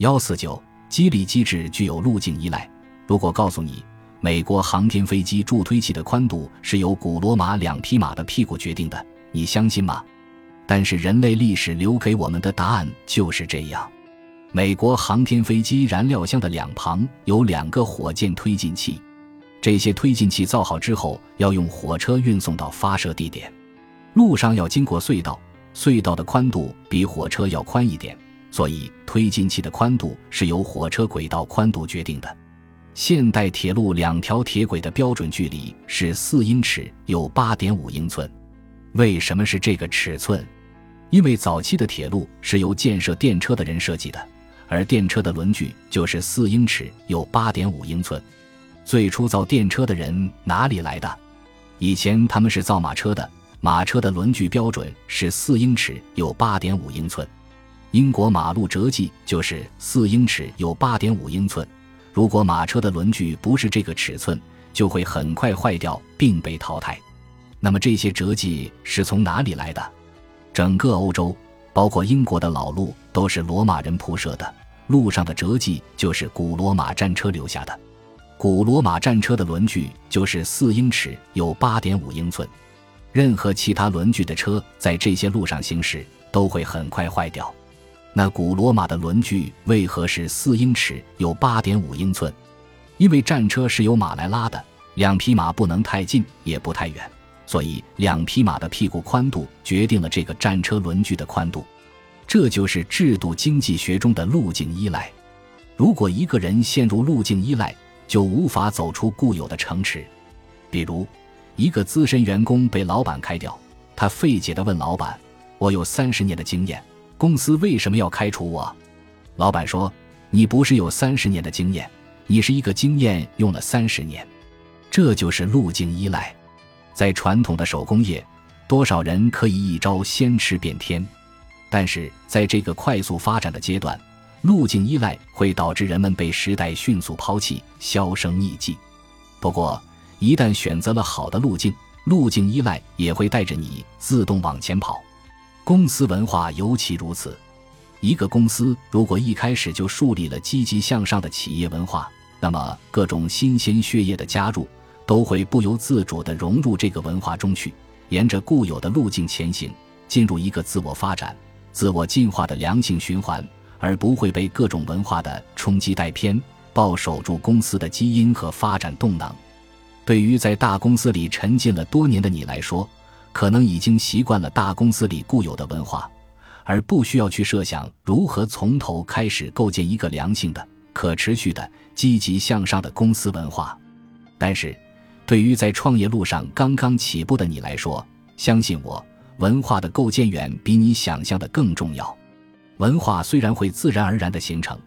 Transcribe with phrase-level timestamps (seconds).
[0.00, 2.66] 幺四九激励机制具有路径依赖。
[3.06, 3.84] 如果告诉你，
[4.22, 10.02] 美国航天飞机助推器的宽度是由古罗马两匹马的屁股决定的，你相信吗？
[10.66, 13.86] 但是人类历史留给我们的答案就是这样。
[14.52, 18.98] 美国航天飞机燃料箱的两旁有两个火箭推进器，
[19.60, 23.52] 这些推进器造好之后要用火车运送到发射地点，
[24.14, 25.38] 路上要经过隧道，
[25.74, 28.16] 隧道的宽度比火车要宽一点。
[28.50, 32.36] 所以，推进器的宽度是由火车轨道宽度决定的。
[32.92, 38.30] 现代铁路两条铁轨的标准距离是四英尺，有八点五英寸。
[38.94, 40.44] 为什么是这个尺寸？
[41.10, 44.28] 因为早期的铁路是由建设电车的人设计的，
[44.68, 48.20] 而电车的轮距就是四英尺，有八点五英寸。
[48.84, 51.18] 最初造电车的人哪里来的？
[51.78, 57.26] 以前他们是造马车的，马车的轮距标准是四英尺，有八点五英寸。
[57.92, 61.66] 英国马路折计就是四英尺有八点五英寸。
[62.12, 64.40] 如果马车的轮距不是这个尺寸，
[64.72, 66.98] 就会很快坏掉并被淘汰。
[67.58, 69.92] 那么这些折计是从哪里来的？
[70.52, 71.36] 整个欧洲，
[71.72, 74.54] 包括英国的老路都是罗马人铺设的，
[74.86, 77.80] 路上的折计就是古罗马战车留下的。
[78.38, 82.48] 古罗马战车的轮距就是四英尺有八点五英寸。
[83.12, 87.52] 任何其他轮距的车在这些路上行驶都会很快坏掉。
[88.12, 92.32] 那古罗马的轮距为何是四英尺有八点五英寸？
[92.96, 94.62] 因为战车是由马来拉的，
[94.94, 97.08] 两匹马不能太近也不太远，
[97.46, 101.64] 所以两匹马的屁股宽度决定了这个战车轮距的宽度。
[102.26, 105.10] 这就是制度经济学中的路径依赖。
[105.76, 107.74] 如果一个人陷入路径依赖，
[108.06, 110.04] 就无法走出固有的城池。
[110.70, 111.06] 比如，
[111.56, 113.58] 一个资深员工被老板开掉，
[113.96, 115.18] 他费解地问老板
[115.58, 116.82] ：“我有三十年的经验。”
[117.20, 118.74] 公司为什么要开除我？
[119.36, 119.92] 老板说
[120.32, 121.86] ：“你不是有三十年的经验，
[122.26, 124.26] 你是一个经验用了三十年。”
[124.90, 126.34] 这就是路径依赖。
[126.94, 128.26] 在传统的手工业，
[128.66, 131.06] 多少人可以一招先吃遍天？
[131.68, 134.00] 但是在这个快速发展的阶段，
[134.40, 138.78] 路径依赖会导致人们被时代迅速抛弃，销声匿迹。
[139.40, 139.78] 不过，
[140.20, 141.74] 一旦选择了好的路径，
[142.04, 144.98] 路径依赖也会带着你自动往前跑。
[145.70, 147.38] 公司文化尤其如此。
[148.00, 152.10] 一个公司如果一开始就树立了积极向上的企业文化，
[152.40, 154.66] 那么各种新鲜血液的加入
[155.06, 157.72] 都会不由自主地融入这个文化中去，
[158.08, 159.70] 沿着固有的路径前行，
[160.08, 161.36] 进入一个自我发展、
[161.70, 163.48] 自我进化的良性循环，
[163.78, 166.42] 而不会被各种文化的冲击带偏，
[166.72, 169.32] 抱守住公司的基因和发展动能。
[170.04, 172.90] 对于在大公司里沉浸了多年的你来说，
[173.32, 176.10] 可能已经习惯了大公司里固有的文化，
[176.64, 183.78] 而不需要去设想如何从头开始构建一个良性的、可持续的、积极向上的公司文化。
[184.36, 184.76] 但是，
[185.26, 188.04] 对于在创业路上刚刚起步的你来说，
[188.36, 189.04] 相信我，
[189.38, 192.16] 文化的构建远比你想象的更重要。
[192.78, 194.78] 文化虽然会自然而然的形成，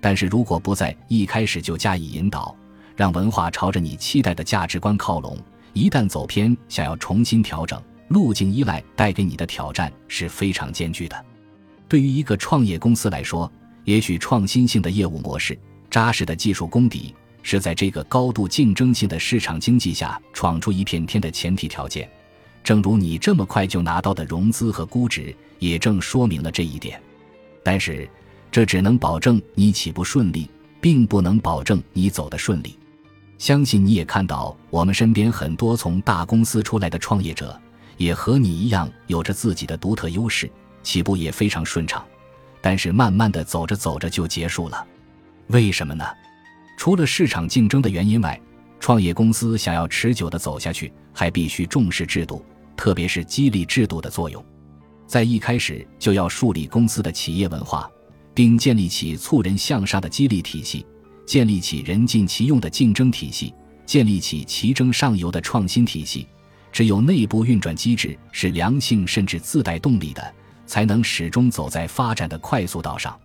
[0.00, 2.56] 但是如果不在一开始就加以引导，
[2.96, 5.36] 让文化朝着你期待的价值观靠拢，
[5.72, 7.80] 一旦走偏，想要重新调整。
[8.10, 11.24] 路径依赖带给你的挑战是非常艰巨的。
[11.88, 13.50] 对于一个创业公司来说，
[13.84, 15.56] 也许创新性的业务模式、
[15.88, 22.10] 扎实的技术功底，是在这个高度竞争性的市场经济下闯出一片天的前提条件。
[22.64, 27.00] 正如你这么快就拿到的融资和估值，也正说明了这一点。
[27.62, 28.10] 但是，
[28.50, 30.50] 这只能保证你起步顺利，
[30.80, 32.76] 并不能保证你走得顺利。
[33.38, 37.58] 相信你也看到，我们身边很多从大公司出来的创业者。
[38.00, 40.50] 也和你一样有着自己的独特优势，
[40.82, 42.02] 起步也非常顺畅，
[42.62, 44.86] 但是慢慢的走着走着就结束了，
[45.48, 46.02] 为什么呢？
[46.78, 48.40] 除了市场竞争的原因外，
[48.80, 52.42] 创业公司想要持久的走下去，还必须重视制度，
[52.74, 54.42] 特别是激励制度的作用，
[55.06, 57.86] 在一开始就要树立公司的企业文化，
[58.32, 60.86] 并建立起促人向上的激励体系，
[61.26, 63.52] 建立起人尽其用的竞争体系，
[63.84, 66.26] 建立起齐争上游的创新体系。
[66.72, 70.34] 只有内部运转机制是良性甚至自带动力的，
[70.66, 73.18] 才能始终走在发展的快速道上。